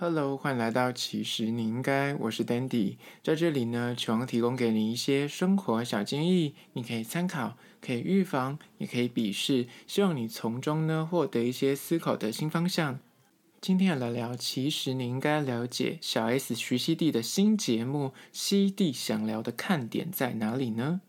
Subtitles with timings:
[0.00, 13.00] Hello，欢迎来到其实你应该，我是 Dandy，在这里呢，希望提供给你一些生活小建议，你可以参考，可以预防，也可以鄙视，希望你从中呢获得一些思考的新方向。
[13.60, 21.00] 今天来聊，其实你应该了解小 S 徐熙娣的新节目《熙娣想聊》的看点在哪里呢？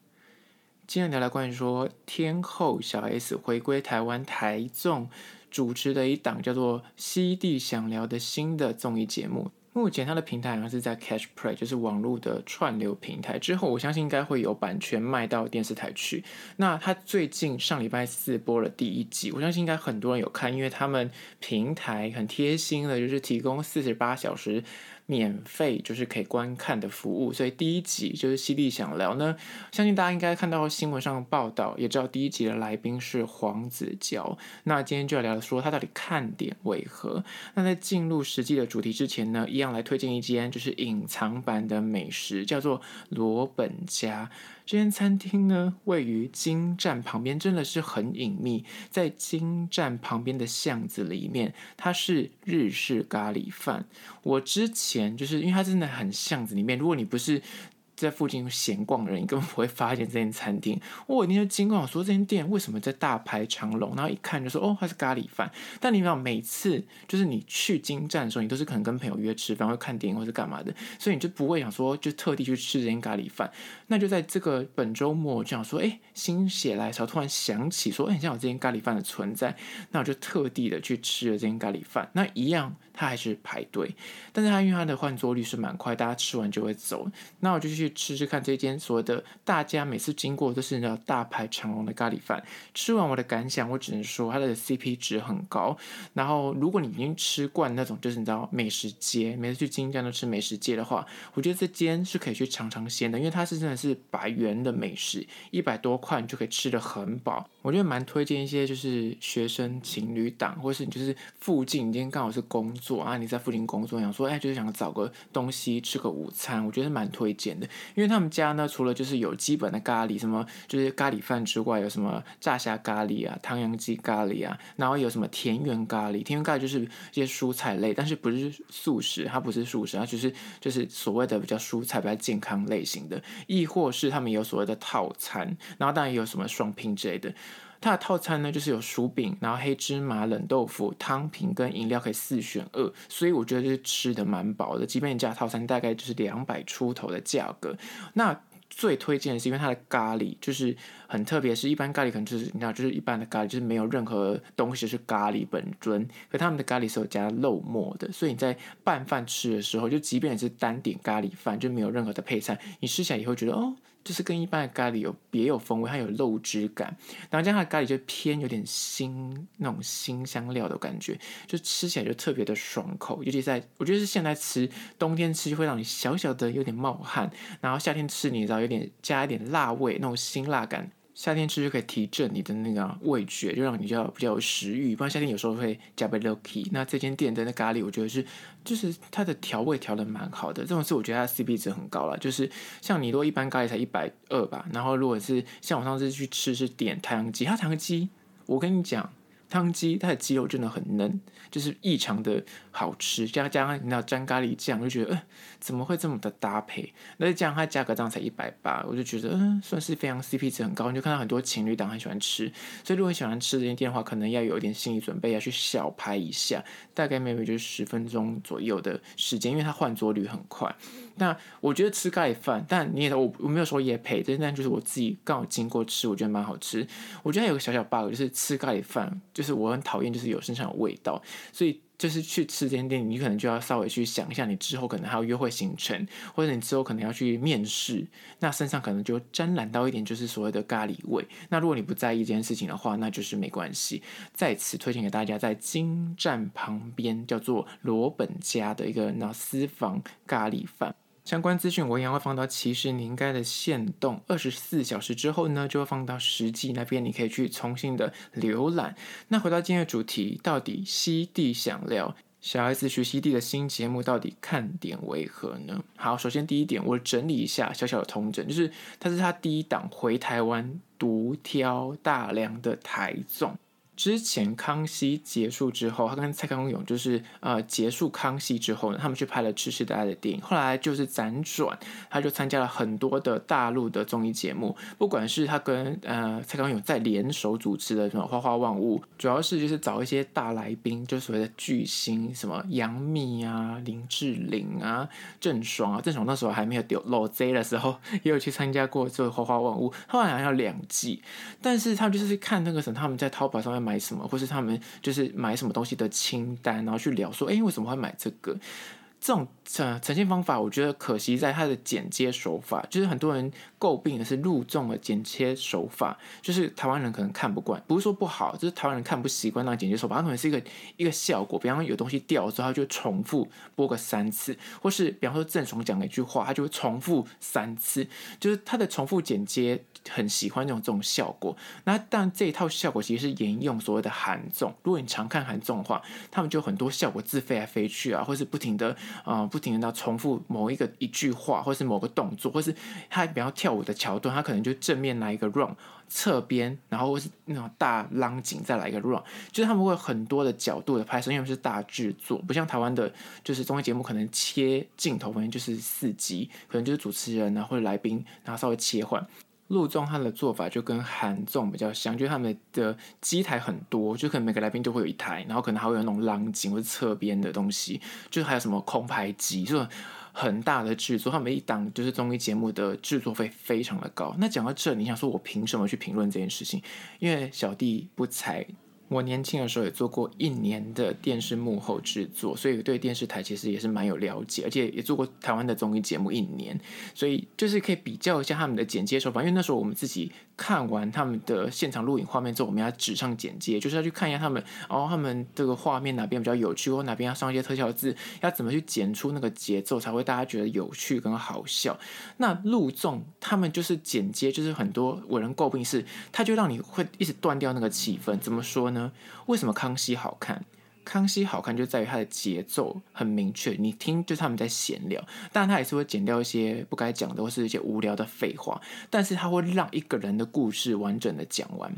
[0.87, 5.07] 今天聊聊关于说天后小 S 回归台湾台综。
[5.49, 13.37] 主持的一档叫做《西地想聊》的新的综艺节目，目前它的平台好像是在 Catch Play，就是网络的串流平台。
[13.39, 16.23] 之后我相信应该会有版权卖到电视台去。
[16.57, 24.63] 那它最近上礼拜四播了第一集，我相信应该很多人有看，因为他们平台很贴心的，就是提供四十八小时。
[25.09, 29.35] 免费就是可以观看的服务，所以第一集就是犀利想聊呢，
[29.71, 34.37] 相信大家应该看到新闻上的报道，也知道第一集的来宾是黄子佼。
[34.65, 37.23] 那今天就要聊说他到底看点为何？
[37.55, 42.79] 那在进入实际的主题之前呢，一样来推荐一间就是隐藏版的美食，叫做
[43.09, 44.29] 罗本家。
[44.69, 53.87] 这间餐厅呢，位于金站旁边，真的是很隐秘，在金站旁边的巷子里面，它是日式咖喱饭。
[54.21, 57.41] 我之前就是因为它真的很巷子里面，如果你不是。
[57.95, 60.79] 在附近闲逛的人，你根本不会发现这间餐厅。
[61.05, 63.93] 我一定就惊慌，说这间店为什么在大排长龙？
[63.93, 65.51] 然后一看就说哦，它是咖喱饭。
[65.81, 73.51] 但你知道，每次就是你去金站的时候，你都是可能跟朋友约吃饭，或看电影，或是干嘛的，所以你就不会想说就特地去吃这间咖喱饭。
[73.89, 79.55] 那就在这个本周末，我就想说，哎，心血来潮，突然想起说，哎，像有这间咖喱饭的存在，
[79.91, 82.09] 那我就特地的去吃了这间咖喱饭。
[82.13, 83.93] 那一样，它还是排队，
[84.31, 87.05] 但是它因为它的换桌率是蛮快，大家吃完就会走。
[87.41, 87.89] 那我就去。
[87.99, 92.41] 吃吃看这间所谓的大家每次经过都是那大排长龙的咖喱饭，
[92.73, 95.75] 吃完我的感想，我只能说它的 CP 值很高。
[96.13, 107.49] 然后如果你已经吃惯那种就是你知道美食街，每次去京站都吃美食街的话，我觉得这间是可以去尝尝鲜的，因为它是真的是百元的美食，一百多块你就可以吃得很饱。
[107.61, 117.67] 我觉得蛮推荐一些就是学生情侣档，或是你就是附近你今天刚好是工作啊，你在附近工作，想说哎就是想找个东西吃个午餐，我觉得蛮推荐的。
[117.95, 126.23] 因为他们家呢，除了就是有基本的咖喱，什么就是咖喱饭之外，有什么炸虾咖喱啊、汤阳鸡咖喱啊，然后有什么田园咖喱。
[126.23, 133.21] 田园咖喱就是一些蔬菜类，但是不是素食，它不是素食，它就是就是所谓的比较蔬菜、比较健康类型的。
[133.47, 137.33] 亦或是他们有所谓的套餐，然后当然也有什么双拼之类的。
[137.81, 144.85] 它的套餐呢，就是有薯饼，然后黑芝麻冷豆腐、汤品跟饮料可以四选二，所以我觉得就是吃的蛮饱的。
[144.85, 147.73] 即便你加套餐，大概就是两百出头的价格。
[148.15, 148.37] 那
[148.79, 150.73] 最推荐的是，因为它的咖喱就是
[151.05, 163.75] 很特别，是一般咖喱可能就是你知道，就是一般的咖喱就是没有任何东西是咖喱本尊，可他们的咖喱是有加肉末的，所以你在拌饭吃的时候，就即便你是单点咖喱饭，就没有任何的配菜，你吃起来也会觉得哦。
[164.03, 166.95] 就是跟一般的咖喱有别有风味，它有肉汁感，
[167.29, 173.23] 然后加上咖喱就偏有点辛那种辛香料的感觉，就吃起来就特别的爽口。
[173.23, 177.29] 尤其在我觉得是现在吃，冬天吃就会让你小小的有点冒汗，
[177.61, 180.91] 然后夏天吃你知道有点加一点辣味，那种辛辣感。
[181.19, 184.95] 夏天吃就可以提振你的那个味觉，就让你比较比较有食欲。
[184.95, 186.65] 不然夏天有时候会加杯 lucky。
[186.71, 188.25] 那这间店的那咖喱，我觉得是
[188.63, 190.61] 就是它的调味调的蛮好的。
[190.61, 192.17] 这种是我觉得它 CP 值很高了。
[192.19, 192.49] 就是
[192.81, 198.07] 像你如果一般咖喱才一百二吧，然后如果是像我上次去吃是点太阳鸡，它太阳鸡，
[198.45, 199.11] 我跟你讲。
[199.51, 201.19] 汤鸡，它的鸡肉真的很嫩，
[201.49, 203.27] 就是异常的好吃。
[203.27, 205.21] 加加上你知道沾咖喱酱，就觉得，呃，
[205.59, 206.93] 怎么会这么的搭配？
[207.17, 210.89] 那这样它价格这样才一百八，我就觉得，嗯，算是非常 CP 值很高。
[210.89, 212.51] 你就看到很多情侣档很喜欢吃，
[212.83, 216.63] 所以如果喜欢吃这些店的话，可能要有一点心理准备，要去小排一下，
[216.93, 220.73] 大概每每就是十分钟左右的时间，因为它换桌率很快。
[221.19, 226.87] 那我觉得吃咖喱饭，但你也我我没有说也配，但但就是我自己刚好经过吃，我觉得蛮好吃。
[227.21, 231.21] 我觉得有个小小 bug，就是吃咖喱饭，就是我很讨厌就是有身上有味道，
[231.51, 238.07] 所以就是去吃这间店，你可能就要稍微去想一下，你之后可能还有约会行程，或者你之后可能要去面试，
[238.39, 241.27] 那身上可能就沾染到一点就是所谓的咖喱味。
[241.49, 244.01] 那如果你不在意这件事情的话，那就是没关系。
[244.33, 250.95] 在此推荐给大家，在京站旁边叫做罗本家的一个那私房咖喱饭。
[251.29, 258.95] 相关资讯我一样会放到其实你应该的限动，二十四小时之后呢，就会放到实际那边，你可以去重新的浏览。
[259.27, 265.83] 那回到今天的主题，到底熙娣想聊小 S 徐熙娣的新节目到底看点为何呢？
[265.97, 273.55] 好，首先第一点，我整理一下小小的统整，就是它是他第一档回台湾独挑大梁的台综。
[273.99, 280.41] 之前康熙结束之后，他跟蔡康永就是呃结束康熙之后呢，他们去拍了《痴痴的爱》的电影。
[280.41, 281.77] 后来就是辗转，
[282.09, 295.09] 他就参加了很多的大陆的综艺节目，不管是他跟呃蔡康永在联手主持的什么《花花万物》，主要是就是找一些大来宾，就所谓的巨星，什么杨幂啊、林志玲啊、
[295.41, 295.99] 郑爽啊。
[295.99, 301.21] 郑爽那时候还没有丢老 Z 的时候，也有去参加过这个《花花万物》，后来好像要两季，
[301.61, 308.55] 但是他们就是看那个什么，他们在淘宝上面买什么，或是他们就是买什么东西的清单，然后去聊说，哎，为什么会买这个？
[309.21, 320.61] 这种呈呈现方法，我觉得可惜在它的剪接手法，就是很多人诟病的是陆综的剪切手法，就是台湾人可能看不惯，不是说不好，就是台湾人看不习惯那剪接手法，它可能是一个
[320.97, 328.07] 一个效果，比方说有东西掉了之后，它就重复播个三次，或是比方说郑爽讲了一句话，它就会重复三次，
[328.39, 329.83] 就是它的重复剪接。
[330.09, 334.73] 很喜欢这种这种效果，那但这一套效果其实是沿用所谓的韩综。
[334.81, 336.01] 如果你常看韩综的话，
[336.31, 338.95] 他们就很多效果字飞来飞去啊，或是不停的
[339.25, 342.73] 啊、不不停的重复某一个一句话，或是某个动作，或是
[343.09, 345.75] 他比较跳舞的桥段，他可能就正面来一个 run，
[346.07, 349.21] 侧边然后或是那种大浪景再来一个 run，
[349.51, 353.11] 就是他们会有很多的角度的拍摄，因为是大制作，不像台湾的，
[353.43, 359.27] 就是综艺节目可能切镜头可能就是四集，可能就是主持人啊或者来宾，然后稍微切换。
[359.69, 367.99] 陆综他的做法就跟韩综比较像，就是他们的机台很多，就可能每个来宾都会有一台，然后可能还会有那种浪景或者侧边的东西，
[368.29, 369.87] 就还有什么空拍机，就是
[370.33, 371.31] 很大的制作。
[371.31, 374.35] 他们一档就是综艺节目的制作费非常的高。
[374.37, 376.81] 那讲到这，你想说我凭什么去评论这件事情？
[377.19, 378.65] 因为小弟不才。
[379.09, 386.79] 我年轻的时候也做过一年的电视幕后制作，所以对电视台其实也是蛮有了解，而且也做过台湾的综艺节目一年，
[387.13, 389.41] 所以就是可以比较一下他们的剪接手法。
[389.41, 401.97] 因为那时候我们自己看完他们的现场录影画面之后，我们要纸上剪接，就是要去看一下他们，哦，他们这个画面哪边比较有趣，或哪边要上一些特效字，要怎么去剪出那个节奏才会大家觉得有趣跟好笑。
[402.37, 408.37] 那陆综他们就是剪接，就是很多为人诟病是，他就让你会一直断掉那个气氛。
[408.39, 408.98] 怎么说呢？
[409.45, 410.65] 为什么康熙好看？
[411.05, 418.79] 康熙好看就在于它的节奏很明确，你听就是他们在闲聊，但他也是会剪掉一些不该讲的或是一些无聊的废话，
[419.09, 421.91] 但是他会让一个人的故事完整的讲完。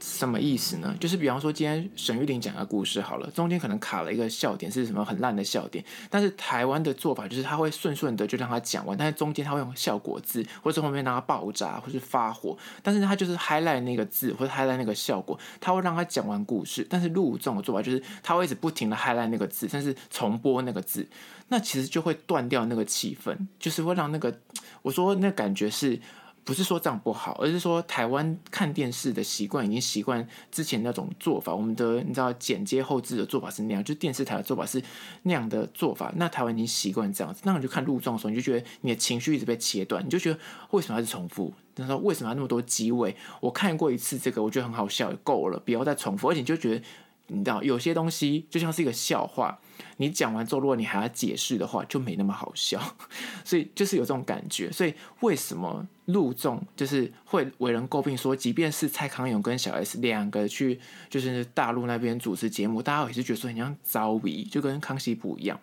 [0.00, 0.94] 什么意思呢？
[1.00, 5.84] 就是比方说，今天沈玉玲讲个故事好了，中间可能卡了一个笑点，是什么很烂的笑点。
[6.08, 12.56] 但是台湾的做法就是，他会顺顺的就让他讲完，但是中间他会用效果字，或者后面让他爆炸，或是发火。
[12.82, 16.86] 但是他就是 highlight 那个字，或者 highlight 那个效果，他会让他讲完故事。
[16.88, 21.08] 但是陆综的做法就是，他会一直不停的 highlight 那个字，但是重播那个字，
[21.48, 24.38] 那其实就会断掉那个气氛，就是会让那个
[24.82, 26.00] 我说那感觉是。
[26.48, 31.54] 不是说这样不好，而是说台湾看电视的习惯已经习惯之前那种做法。
[31.54, 34.82] 我们的你知道剪接后置的做法是那样，就电视台的做法是
[35.24, 36.10] 那样的做法。
[36.16, 40.40] 那台湾已经习惯这样子，那你就看陆综的时候，你就觉得你的情绪一直被切断，你就觉得
[40.70, 41.52] 为什么还是重复？
[41.76, 43.14] 他说为什么那么多机位？
[43.40, 46.30] 我看过一次这个，我觉得很好笑，够了，不要再重复。
[46.30, 46.82] 而且你就觉得
[47.28, 49.58] 你知道有些东西就像是一个笑话。
[49.98, 52.80] 你讲完之后，如果你还要解释的话，就没那么好笑，
[53.44, 54.70] 所以就是有这种感觉。
[54.70, 65.60] 所以为什么陆总就是会为人诟病说，即便是蔡康永跟小 S 两个去，就是大陆那边主持节目，大家也是觉得说很像遭遇，就跟康熙不一样。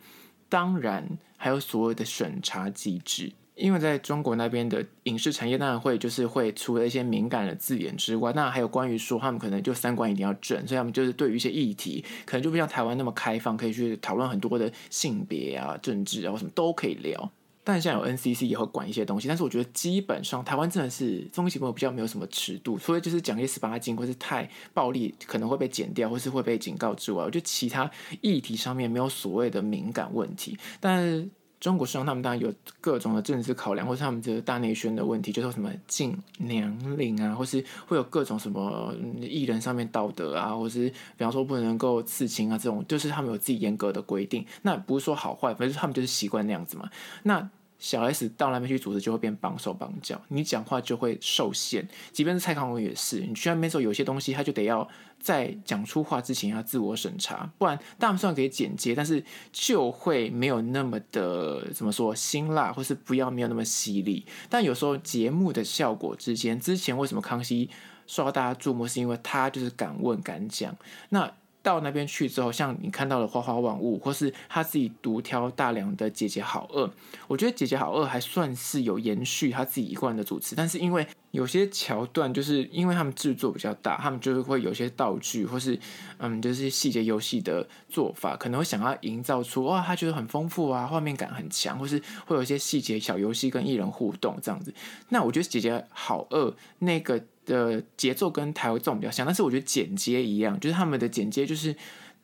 [0.49, 3.33] 当然还有所谓的审查机制。
[3.55, 17.31] 因为在中国那边的影视产业，当然会就是会除了一些敏感的字眼之外，那还有关于说他们可能就三观一定要正，所以他们就是对于一些议题，可能就不像台湾那么开放，可以去讨论很多的性别啊、政治啊或什么都可以聊。
[17.63, 31.31] 但现在有 NCC 也会管一些东西，但是我觉得基本上台湾真的是综艺节目比较没有什么尺度，除了就是讲一些十八禁或是太暴力可能会被剪掉或是会被警告之外，我觉得其他议题上面没有所谓的敏感问题，但。
[31.65, 44.45] 中国市场他们当然有各种的政治考量，或是他们这个大内宣的问题，就是什么禁年龄啊，或是会有各种什么艺人上面道德啊，或是比方说不能够刺青啊这种，就是他们有自己严格的规定。
[44.61, 46.87] 那不是说好坏，反正他们就是习惯那样子嘛。
[47.23, 51.87] 那小 S 到那边去主持就会变绑手绑脚，你讲话就会受限。
[52.11, 54.87] 即便是蔡康永也是，你去那边时候有些东西他就得要
[55.19, 64.25] 在讲出话之前要自我审查，不然大然虽然可以剪接，但是就会没有那么的怎么说辛辣，或是不要没有那么犀利。
[64.49, 67.69] 但有时候节目的效果之间，之前为什么康熙
[68.07, 70.75] 受到大家注目，是因为他就是敢问敢讲。
[71.09, 71.31] 那
[71.65, 76.87] 到那边去之后，像你看到的花花万物，或是他自己独挑大梁的姐姐好饿，
[77.27, 85.77] 我觉得姐姐好饿还算是有延续他自己一贯的主持，但是因为有些桥段，就是因为他们制作比较大，他们就是会有些道具，或是
[86.19, 94.71] 嗯，就是细节游戏的做法，可能会想要营造出哇，他觉得很丰富啊，画面感很强，或是会有一些细节小游戏跟艺人互动这样子。
[95.09, 101.75] 那我觉得姐姐好饿那个的节奏跟台中比较像，但是我觉得剪接一样，就是他们的剪接就是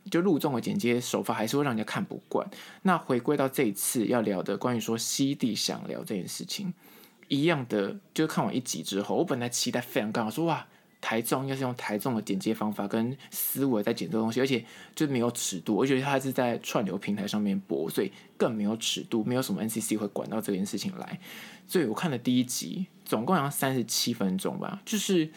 [0.10, 2.50] 就录众的剪接手法还是会让人家看不惯。
[2.84, 6.74] 那回归到这一次要聊的关于说熙娣想聊这件事情。
[7.28, 10.68] 一样的，就是看完一集之后，我本来期待非常高，说哇，
[11.00, 21.20] 台中应该是用台中的剪接方法跟思维在剪这东西，而且就没有尺度，我觉得它是在串流平台上面播，所以更没有尺度，没有什么 NCC 会管到这件事情来。
[21.72, 25.30] 所以我看了第一集，总共好像三十七分钟吧，就是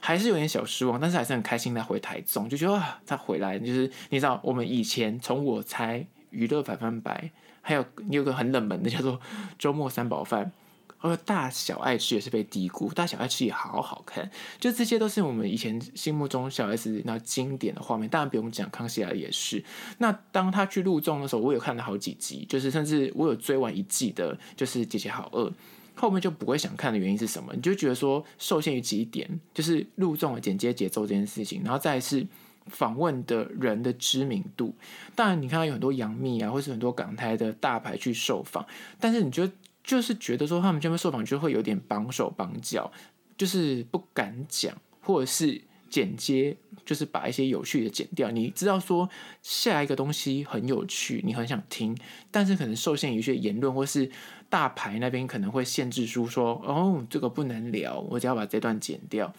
[0.00, 7.30] 还是有点小失望，但是还是很开心他回台中，就觉得啊，他回来就是你知道，我们以前从我猜娱乐百分百，
[7.62, 9.20] 还有你有个很冷门的叫做
[9.60, 10.50] 周末三宝饭。
[10.98, 14.28] 而大小爱吃也是被低估，大小爱吃也好好看，
[14.58, 18.08] 就这些都是我们以前心目中小 S 那经典的画面。
[18.08, 19.62] 当然不用讲，康熙来也是。
[19.98, 25.52] 那当他去录综的时候，我有看了好几集，就是甚至我有追完一季的，就是姐姐好饿。
[25.96, 27.52] 后面就不会想看的原因是什么？
[27.54, 32.24] 你就觉得说受限于几点，就是录中的剪接节奏这件事情，然后再是
[32.66, 34.72] 访问的人的知名度。
[35.14, 38.64] 当然你看到有很多杨幂啊，或是很多港台的大牌去受访，
[39.00, 39.50] 但是你就？
[39.86, 42.90] 就是觉得说他们这边受访就会有点绑手绑脚，
[43.38, 45.62] 就是不敢讲，或者是
[45.96, 48.30] 剪接，就是把一些有趣的剪掉。
[48.30, 49.08] 你知道说
[49.42, 51.96] 下一个东西很有趣，你很想听，
[52.30, 54.10] 但是可能受限于一些言论，或是
[54.50, 59.32] 大牌那边可能会限制书说哦，这个不能聊，我只要把这段剪掉，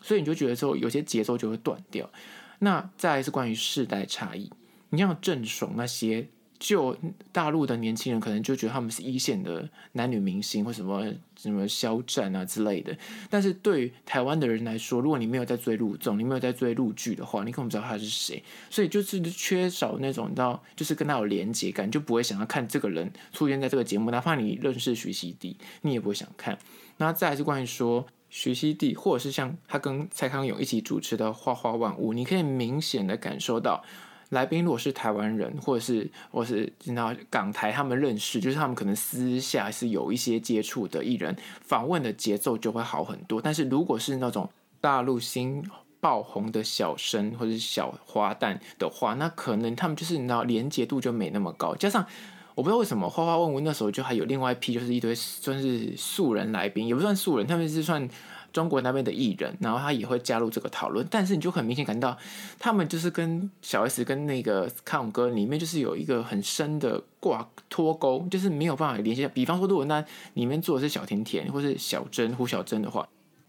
[0.00, 2.08] 所以你就觉得说有些节奏就会断掉。
[2.60, 4.48] 那再来是关于世代差异，
[4.90, 6.28] 你像郑爽那些。
[6.58, 6.96] 就
[7.32, 11.04] 大陆的年轻人可能就觉得他们是一线的男女明星或什么
[11.36, 12.96] 什么肖战啊之类的，
[13.28, 26.58] 但是对台湾的人来说，如果你没有在追陆总，你没有在追陆剧的话，你根本不知道他是谁，所以就是缺少那种你知道，就是跟他有连接感，就不会想要看这个人出现在这个节目，哪怕你认识徐熙娣，你也不会想看。
[26.96, 33.84] 那再来是关于说徐熙娣，或者是像他跟蔡康永一起主持的《花花万物》，你可以明显的感受到。
[34.34, 43.40] 来宾如果是台湾人，或者是或是知道港台，他们认识，就是他们可能私下是有一些接触的艺人，访问的节奏就会好很多。
[43.40, 44.50] 但是如果是那种
[44.82, 45.64] 大陆新
[46.00, 51.74] 爆红的小生或者是小花旦的话，那可能他们就是你知道连接度就没那么高。
[51.74, 52.04] 加上
[52.54, 58.06] 我不知道为什么花花问问那时候就还有另外一批，就是一堆算是素人来宾，也不算素人，他们是算。
[58.54, 62.16] 中国那边的艺人，然后他也会加入这个讨论，但是你就很明显感到，
[62.58, 69.28] 他们就是跟小 S 跟那个康永哥里面就是有一个很深的挂脱钩，就是没有办法联系。
[69.34, 73.06] 比方说，如果那里面做的是小甜甜或是小珍胡小珍的话。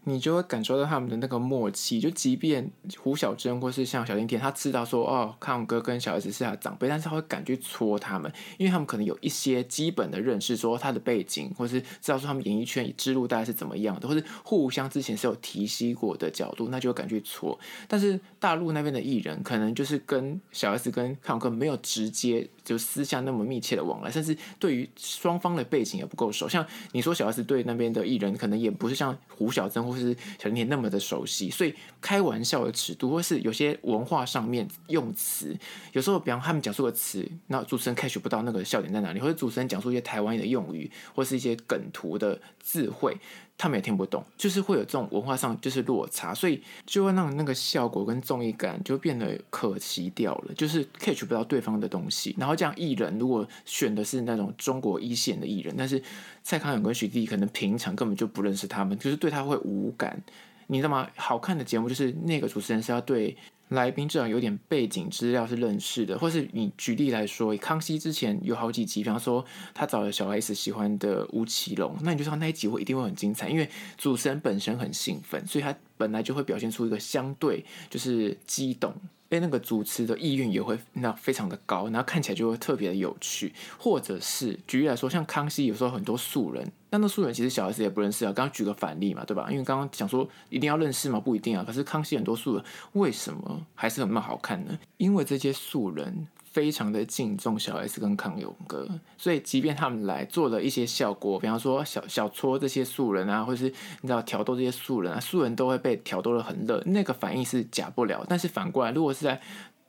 [0.08, 17.58] 你就会感受到他们的那个默契，就即便胡小珍或是像小甜甜，他知道说哦，康永哥跟小 S 是他的长辈，但是他会敢去戳他们，因为他们可能有一些基本的认识，说他的背景，或是知道说他们演艺圈之路大概是怎么样的，或是互相之前是有提携过的角度，那就会敢去戳。
[17.88, 26.48] 但是大陆那边的艺人，可能就是跟小 S 跟康永哥没有直接就私下那么密切的往来，甚至对于双方的背景也不够熟。
[26.48, 29.95] 像你说小 S 对那边的艺人，可能也不是像胡小珍或。
[29.96, 35.56] 就是小甜甜那么的熟悉，所以开玩笑的尺度，或是有些文化上面用词，
[35.92, 43.16] 有时候比方他们讲述的词，那主持人 catch 不到那个笑点在哪里，或者主持人讲述一些台湾的用语，或是一些梗图的智慧。
[43.58, 52.34] 他们也听不懂，就是会有这种文化上就是落差，所以就会让那个效果跟综艺感就变得可惜掉了，就是 catch 不到对方的东西。
[52.38, 56.02] 然后这样艺人如果选的是那种中国一线的艺人，但是
[56.42, 60.22] 蔡康永跟徐娣可能平常根本就不认识他们，就是对他会无感。
[60.68, 61.08] 你知道吗？
[61.16, 63.36] 好看的节目就是那个主持人是要对。
[63.68, 69.44] 来宾至少有点背景资料是认识的，或是你举例来说，康熙之前有好几集，比方说
[69.74, 78.94] 他找了小 S 喜欢的吴奇隆，那你就知道那一集会一定会很精彩，因为主持人本身很兴奋，所以他本来就会表现出一个相对就是激动。
[79.30, 83.52] 哎，那个主持的意愿也会那非常的高，然后看起来就会特别的有趣。
[83.78, 88.32] 或者是举例来说，像康熙有时候很多素人，但那素人其实小孩子也不认识啊。
[88.32, 89.48] 刚刚举个反例嘛，对吧？
[89.50, 91.64] 因为刚刚讲说一定要认识嘛，不一定啊。
[91.66, 94.78] 可是康熙很多素人为什么还是很蛮好看呢？
[94.96, 96.28] 因为这些素人。
[96.56, 103.64] 非常的敬重小 S 跟康永哥，所以即便他们来做了一些效果，比方说小小搓这些素人啊，或是
[104.00, 108.24] 你知道挑逗这些素人啊，素人都会被挑逗的很热，那个反应是假不了。
[108.26, 109.38] 但是反过来，如果是在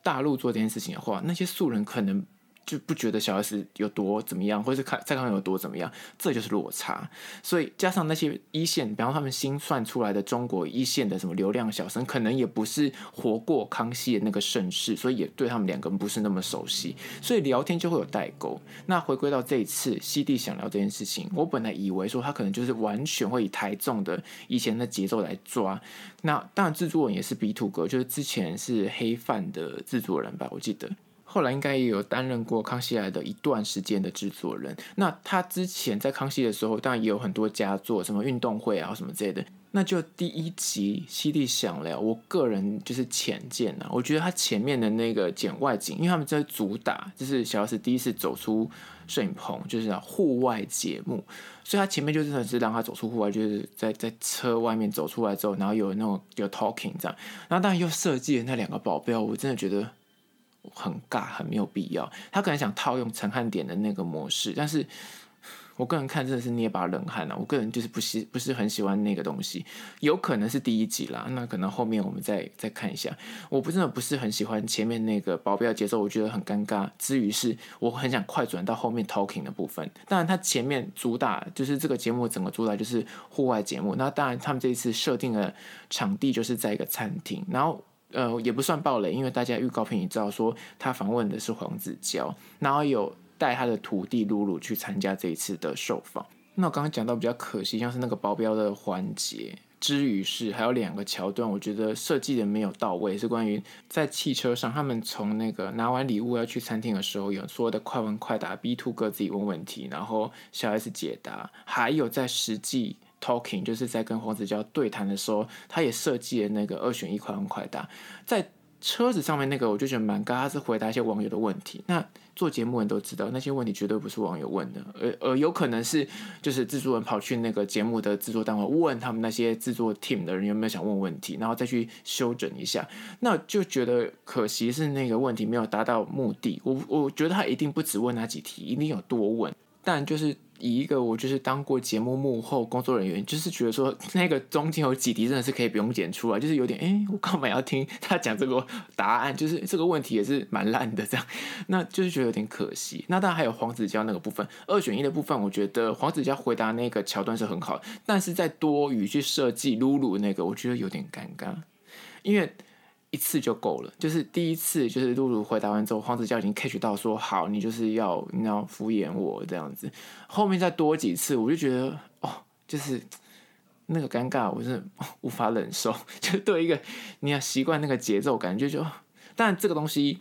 [0.02, 2.22] 大陆做这件事情的话，那些素人可能。
[2.68, 7.08] 就不觉得小 S 有多怎么样，或者是看蔡康永有多怎么样，这就是落差。
[7.42, 18.60] 所以加上那些一线，比方他们新算出来的中国一线的什么流量小生，可能也不是活过康熙的那个盛世，所以也对他们两个人不是那么熟悉，所以聊天就会有代沟。
[18.84, 25.80] 那回归到这一次熙娣想聊这件事情，我本来以为说他可能就是完全会以台中的以前的节奏来抓。
[26.20, 30.90] 那当然制作人也是 B Two 哥，就是之前是黑饭的制作人吧，我记得。
[31.30, 34.74] 后来应该也有担任过《康熙来的》一段时间的制作人。
[34.96, 39.44] 那他之前在康熙的时候，当然也有很多佳作，什么运动会啊什么之类的。
[39.72, 48.68] 那就第一集熙娣想聊，我个人就是浅见呐，我觉得他前面的那个剪外景，因为他们在主打就是小 S 第一次走出
[49.06, 51.22] 摄影棚，就是户外节目，
[51.62, 57.14] 所以他前面就真的是让他走出户外，就是在在车外面走出来之后，然后有那种有 talking 这样，
[57.48, 59.90] 然后当然又设计了那两个保镖，我真的觉得。
[60.72, 62.10] 很尬，很没有必要。
[62.30, 64.86] 他可能想套用陈汉典的那个模式，但是
[65.76, 67.36] 我个人看真的是捏把冷汗啊！
[67.38, 69.64] 我个人就是不喜，不是很喜欢那个东西。
[70.00, 73.16] 有可能是第一集啦，那可能后面我们再再看一下。
[73.48, 76.90] 我不真的不是很喜欢前面那个保镖节奏，我觉得很尴尬。
[76.98, 79.88] 之余是我很想快转到后面 talking 的部分。
[80.08, 83.94] 当然，他前面主打就是这个节目整个主打就是户外节目。
[83.94, 85.54] 那当然，他们这一次设定的
[85.88, 87.84] 场地就是在一个餐厅，然后。
[88.12, 96.24] 呃，也不算暴雷，因为大家预告片也知道说他访问的是黄子佼，然后有带他的徒弟露露去参加这一次的受访。
[96.54, 112.96] 那我刚刚讲到比较可惜，像是那个保镖的环节，之于是还有两个桥段，我觉得设计的没有到位，是关于在汽车上，他们从那个拿完礼物要去餐厅的时候，有说的快问快答，B two 哥自己问问题，然后小 S 解答，还有在实际。
[113.20, 117.88] Talking 就是在跟黄子佼对谈的时候，他也设计了那个二选一快问快答，
[118.24, 121.82] 在车子上面那个我就觉得蛮尬，他是回答一些网友的问题。
[121.86, 122.06] 那
[122.36, 126.06] 做节目人都知道，那些问题绝对不是网友问的，而而有可能是
[126.40, 132.88] 就是制作人跑去那个节目的制作单位问他们那些制作 team 的人有没有想问问题，然后再去修整一下。
[133.18, 136.60] 那就觉得可惜是那个问题没有达到目的。
[136.62, 140.36] 我我觉得他一定不只问那几题，一定有多问，但就是。
[140.58, 149.36] 以一个我就是当过节目幕后工作人员，就是觉得说 那个中间有几题真的是可以不用剪出来，就是有点哎、我干嘛要听 他讲这个答案？
[149.36, 151.26] 就是这个问题也是蛮烂的，这样，
[151.68, 153.04] 那就是觉得有点可惜。
[153.08, 161.54] 那当然还有黄子佼那个部分，二选一的部分，我觉得黄子佼回答那个桥段是很好，但是在多余去设计露露那个，我觉得有点尴尬，
[162.22, 162.52] 因为。
[163.10, 169.90] 一次就够了，就是第一次，就是露露回答完之后，黄子佼已经 catch 到说好，你就是要你要敷衍我这样子。
[170.26, 172.30] 后面再多几次，我就觉得哦，
[172.66, 173.00] 就是
[173.86, 174.84] 那个尴尬，我是
[175.22, 175.94] 无法忍受。
[176.20, 176.78] 就对一个
[177.20, 178.84] 你要习惯那个节奏感觉就，
[179.34, 180.18] 但这个东西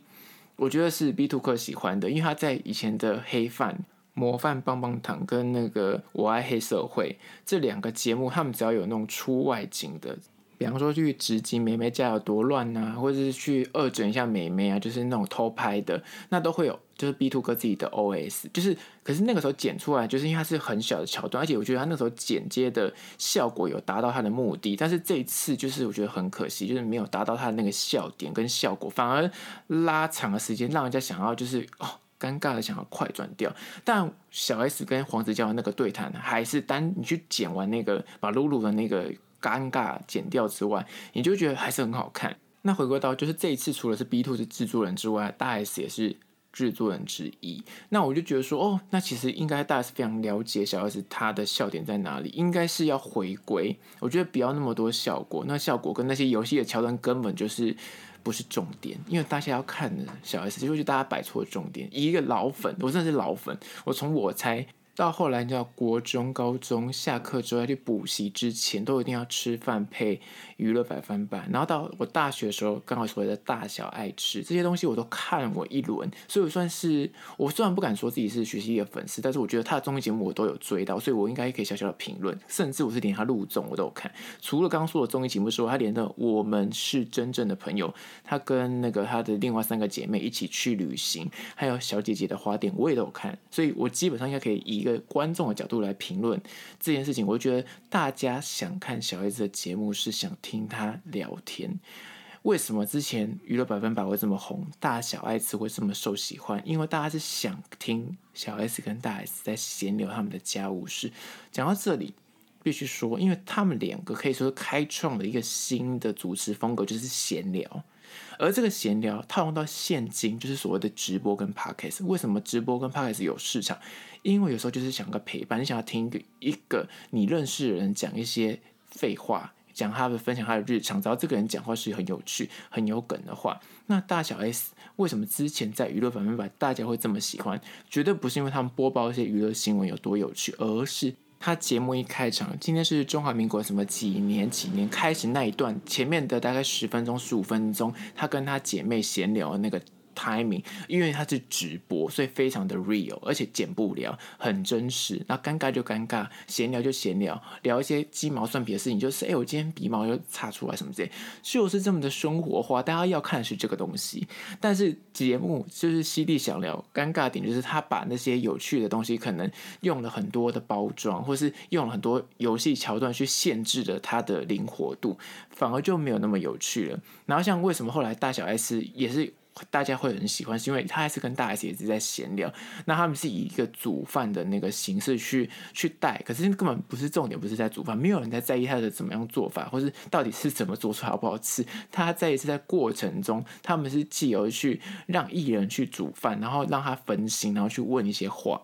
[0.55, 10.17] 我觉得是 B Two 客喜欢的，因为他在以前的黑饭模范棒棒糖跟那个我爱黑社会这两个节目，他们只要有那种出外景的。
[10.57, 29.29] 比方说去直击妹妹家有多乱呐、啊，或者是去恶整一下妹妹啊，就是那种偷拍的，那都会有，就是 B Two 哥自己的 O S，就是可是那个时候剪出来，就是因为它是很小的桥段，而且我觉得他那时候剪接的效果有达到他的目的，但是这一次就是我觉得很可惜，就是没有达到他的那个笑点跟效果，反而
[29.67, 31.87] 拉长了时间，让人家想要就是哦
[32.19, 33.53] 尴尬的想要快转掉。
[33.83, 39.13] 但小 S 跟黄子佼的那个对谈，还是单你去剪完那个把露露的那个。
[39.47, 42.35] 尴尬剪掉之外，你就觉得还是很好看。
[42.63, 46.17] 那回归到就是这一次，除了是 B Two 是制作人之外，大 S 也是
[46.51, 47.63] 制作人之一。
[47.89, 53.77] 那我就觉得说，哦，那其实应该大 S 非常了解小 S 他的笑点在哪里，应该是要回归。
[53.99, 57.73] 我觉得不要那么多效果，那效果跟那些游戏的桥段根本就是
[58.21, 61.87] 不是重点，因为大家要看的小 S，就会觉得大家摆错重点。
[61.93, 64.67] 以一个老粉，我真的是老粉，我从我猜。
[64.97, 70.19] 到后来，你知道，国中、高中下课之后要去补习之前，都一定要吃饭配
[70.55, 71.47] 娱乐百分百。
[71.51, 76.09] 然后到我大学的时候，刚好所谓的大小爱吃这些东西，我都看过一轮。
[76.27, 82.35] 所以我算是，我虽然不敢说自己是徐熙娣的粉丝，但是我觉得他的综艺节目我都有追到，所以我应该可以小小的评论。
[82.47, 84.11] 甚至我是连他录综我都有看。
[84.41, 87.87] 除了刚刚说的综艺节目之外，他连的《我们是真正的朋友》，
[88.23, 93.37] 他跟那个他的另外三个姐妹一起去旅行，还有小姐姐的花店，我也都有看。
[93.51, 94.86] 所以我基本上应该可以以。
[94.99, 96.39] 观众的角度来评论
[96.79, 101.79] 这件事情，我觉得大家想看小 S 的节目是想听他聊天。
[102.43, 106.61] 为什么之前娱乐百分百会这么红，大小 S 会这么受喜欢？
[106.63, 111.11] 因为大家是想听小 S 跟大 S 在闲聊他们的家务事。
[111.51, 112.13] 讲到这里，
[112.67, 117.81] 必须说，因为他们两个可以说是开创了一个新的主持风格，就是闲聊。
[118.37, 122.05] 而这个闲聊套用到现今，就是所谓的直播跟 podcast。
[122.05, 123.79] 为什么直播跟 podcast 有市场？
[124.21, 128.59] 因为有时候就是想个陪伴，你想要听一个你认识的人讲一些
[128.91, 137.61] 废话，讲他的分享他的日常，只要这个人讲话是很有趣、很有梗的话，那大小 S 为什么之前在娱乐百分百大家会这么喜欢？
[137.89, 141.15] 绝对不是因为他们播报一些娱乐新闻有多有趣，而是。
[141.39, 149.81] 他节目一开场，今天是中华民国什么几年几年开始那一段，前面的大概十分钟十五分钟，他跟他姐妹闲聊的那个。
[150.17, 155.23] timing，因为它是直播，所以非常的 real，而且剪不了，很真实。
[155.27, 161.11] 那尴尬就尴尬，闲聊就闲聊，聊一些鸡毛蒜皮的事情，就是哎，我今天鼻毛又擦出来什么之类，
[161.43, 162.81] 就是这么的生活化。
[162.81, 164.27] 大家要看的是这个东西，
[164.59, 169.49] 但是节目就是犀利想聊，尴尬点就是他把那些有趣的东西，可能
[169.81, 175.17] 用了很多的包装，或是用了很多游戏桥段去限制了它的灵活度，
[175.51, 176.99] 反而就没有那么有趣了。
[177.25, 179.33] 然后像为什么后来大小 S 也是。
[179.69, 182.51] 大家会很喜欢，是因为他还是跟大 S 一直在闲聊。
[182.85, 191.65] 那他们是以一个煮饭的那个形式去去带，可是根本不是重点，不是在煮饭，没有人在在意他的怎么样做法，或是到底是怎么做出来好不好吃。
[191.91, 198.61] 他在一次在过程中，他们是借由去让艺人去煮饭，然后让他分心，然后去问一些话。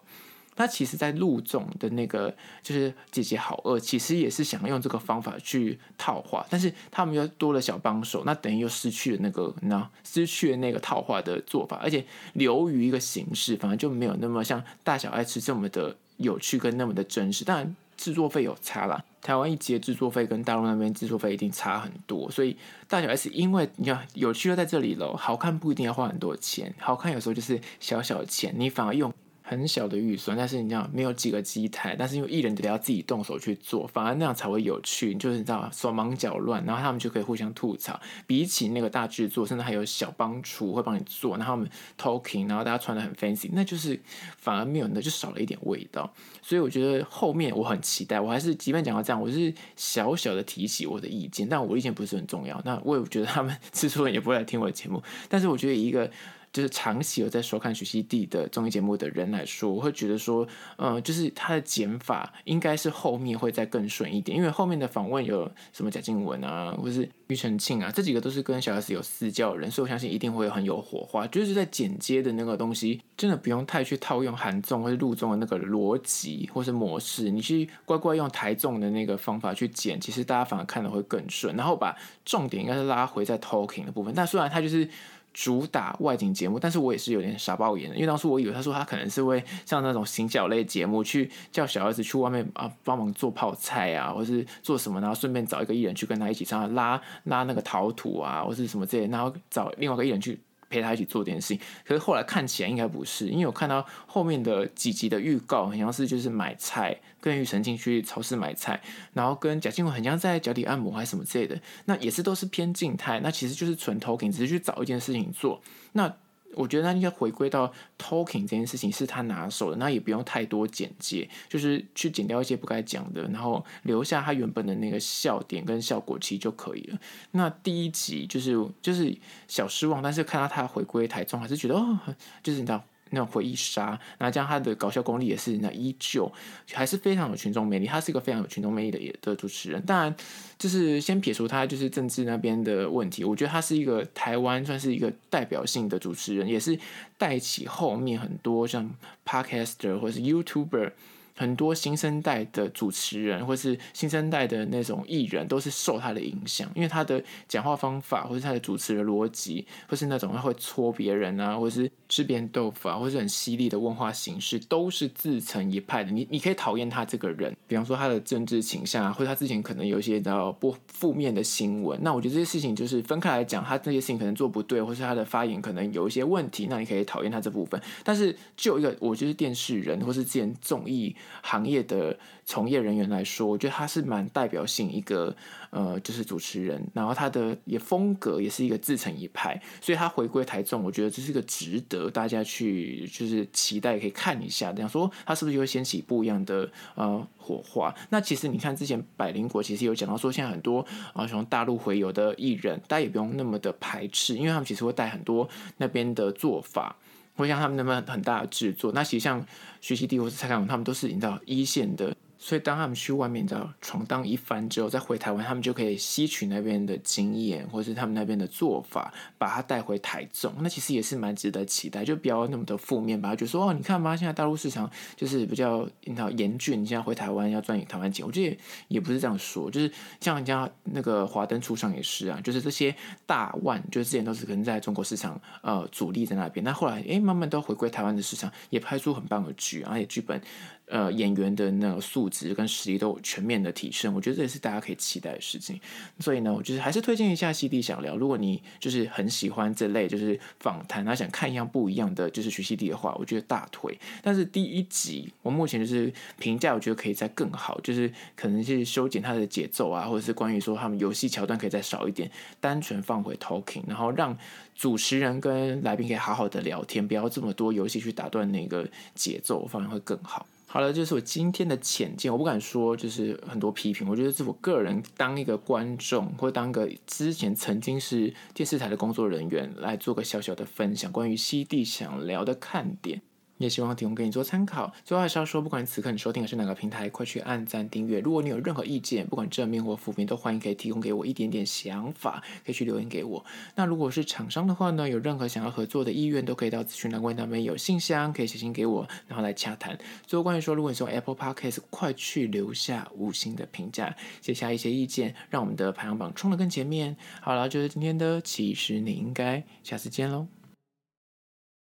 [0.55, 17.43] 他其实，在陆总的那个就是姐姐好饿，其实也是想用这个方法去套话，但是他们又多了小帮手，那等于又失去了那个，那失去了那个套话的做法，而且流于一个形式，反而就没有那么像大小爱吃这么的有趣跟那么的真实。
[17.43, 22.55] 当然，制作费有差啦，台湾一集制作费跟大陆那边制作费一定差很多，所以
[22.87, 29.11] 大小 S 因为你看有趣就在这里喽，好看不一定要花很多钱，好看有时候就是小小钱，你反而用。
[29.57, 35.13] 很小的预算，但是你知道没有几个机台，但是因为艺人得要自己动手去做，反而那样才会有趣。
[35.15, 37.99] 就是你知道手忙脚乱，然后他们就可以互相吐槽。
[38.27, 43.99] 比起那个大制作，甚至还有小帮厨会帮你做，然后他们 talking，然后大家穿得很 fancy，那就是
[44.37, 46.13] 反而没有，那就少了一点味道。
[46.41, 52.61] 所以我觉得后面我很期待，我还是即便讲到这样，我是小小的提起我的意见，但我意见不是很重要。
[52.65, 56.09] 那我也觉得他们 制作人也不会来听我的节目，但是我觉得一个。
[56.53, 71.25] 就是长期有在收看徐熙娣的综艺节目的人来说，我会觉得说，嗯、呃，就是他的剪法应该是后面会再更顺一点，因为后面的访问有什么贾静雯啊，或是庾澄庆啊，这几个都是跟小 S 有私交的人，所以我相信一定会很有火花。
[71.25, 81.55] 就是在剪接的那个东西，真的不用太去套用韩综或是陆综的那个逻辑或是模式，你去乖乖用台综的那个方法去剪，其实大家反而看的会更顺。
[81.55, 84.87] 然后把重点应该是拉回在 talking 的部分，但虽然他就是。
[85.33, 100.39] 主打外景节目，但是我也是有点傻爆眼的，因为当初我以为他说他可能是会像那种行脚类节目，去叫小儿子去外面啊帮忙做泡菜啊，或是做什么，然后顺便找一个艺人去跟他一起唱拉拉那个陶土啊，或是什么之类，然后找另外一个艺人去。
[100.73, 108.81] 陪他一起做点事情，可是后来看起来应该不是，因为我看到后面的几集的预告，好像是就是买菜，跟庾澄庆去超市买菜，
[109.13, 116.11] 然后跟贾静雯很像在脚底按摩还是什么之类的，那也是都是偏静态，那其实就是纯投屏只是去找一件事情做，那。
[116.55, 126.97] 我觉得他应该回归到 talking 这件事情是他拿手的，那也不用太多简介，就是去剪掉一些不该讲的，然后留下他原本的那个笑点跟效果期就可以了。
[127.31, 129.15] 那第一集就是就是
[129.47, 131.99] 小失望，但是看到他回归台中，还是觉得哦，
[132.41, 132.83] 就是你知道。
[133.13, 136.29] 那种回忆杀，那这样他的搞笑功力也是那依旧，
[136.73, 137.85] 还是非常有群众魅力。
[137.85, 139.81] 他是一个非常有群众魅力的的主持人。
[139.85, 140.13] 当然，
[140.57, 146.77] 就是先撇除他就是政治那边的问题，我觉得他是一个台湾算是一个代表性的主持人，也是
[147.17, 148.89] 带起后面很多像
[149.25, 150.91] Podcaster 或是 YouTuber。
[151.35, 166.11] 很多新生代的主持人，或是新生代的那种艺人，都是受他的影响，因为他的讲话方法，或是他的主持的逻辑，或是那种他会戳别人啊，或者是吃别人豆腐啊，或是很犀利的问话形式，都是自成一派的。
[166.11, 171.99] 你你可以讨厌他这个人，比方说他的政治倾向啊，或者他之前可能有一些比较不负面的新闻。
[172.03, 177.81] 那我觉得这些事情就是分开来讲，他这些事情可能做不对，或是他的发言可能有一些问题，那你可以讨厌他这部分。
[178.03, 181.15] 但是就一个，我就是电视人，或是之前综艺。
[181.41, 185.35] 行业的从业人员来说，我觉得他是蛮代表性一个
[185.75, 197.91] 呃，就是主持人，然后他的也风格也是一个自成一派，所以他回归台综，我觉得这是一个值得大家去就是期待可以看一下，这样说他是不是就会掀起不一样的呃火花？
[198.11, 206.95] 那其实你看之前百灵国其实有讲到说，现在很多啊从大陆回游的艺人，大家也不用那么的排斥，因为他们其实会带很多那边的做法。
[207.35, 209.43] 会像他们那么很大的制作，那其实像
[209.81, 220.53] 徐熙娣或是蔡康永，他们都是你知道一线的所以当他们去外面的闯荡一番之后，再回台湾，他们就可以吸取那边的经验，或是他们那边的做法，把它带回台中。
[220.59, 223.33] 那其实也是蛮值得期待，就不要那么的负面吧。
[223.33, 228.57] 就说哦，你看吧，现在大陆市场就是比较你知道严峻，你现在回台湾要赚台湾钱，我觉得
[228.89, 232.93] 也，不是这样说，就是像人家那个华灯初上也是啊，就是这些
[233.25, 240.41] 大腕，就是之前都是可能在中国市场呃主力在那边，那后来哎慢慢都回归台湾的市场，也拍出很棒的剧，而且剧本。
[240.85, 245.79] 呃，演员的那个素质跟实力都有全面的提升，我觉得这也是大家可以期待的事情。
[246.19, 248.15] 所以呢，我就是还是推荐一下《西地想聊》。
[248.17, 253.97] 如果你就是很喜欢这类就是访谈，然后想看一样不一样的就是徐熙娣的话，我觉得大腿。
[254.21, 264.37] 但是第一集我目前就是评价，我觉得可以再更好，就是可能是修剪它的节奏啊，或者是关于说他们游戏桥段可以再少一点，单纯放回 talking，然后让
[264.75, 270.45] 主持人跟来宾可以好好的聊天，不要这么多游戏去打断那个节奏，反而会更好。
[270.73, 283.21] 好了，就是我今天的浅见，我不敢说就是很多批评，我觉得是我个人当一个观众，或当个之前曾经是电视台的工作人员来做个小小的分享，关于西地想聊的看点。
[283.57, 284.91] 也希望提供给你做参考。
[285.03, 288.19] 最后还是要说，不管此刻你收听的是哪个平台，快去按赞订阅。
[288.19, 293.43] 如果你有任何意见，不管正面或负面，都欢迎可以提供给我一点点想法，可以去留言给我。
[293.75, 299.97] 那如果是厂商的话呢，有任何想要合作的意愿，都可以到资讯栏位那边有信箱，可以写信给我，然后来洽谈。
[300.25, 307.15] 最后关于说，如果你是用 Apple Podcast，快去留下五星的评价，写下一些意见，让我们的排行榜冲得更前面。
[307.41, 310.62] 好了，就是今天的，其实你应该下次见喽。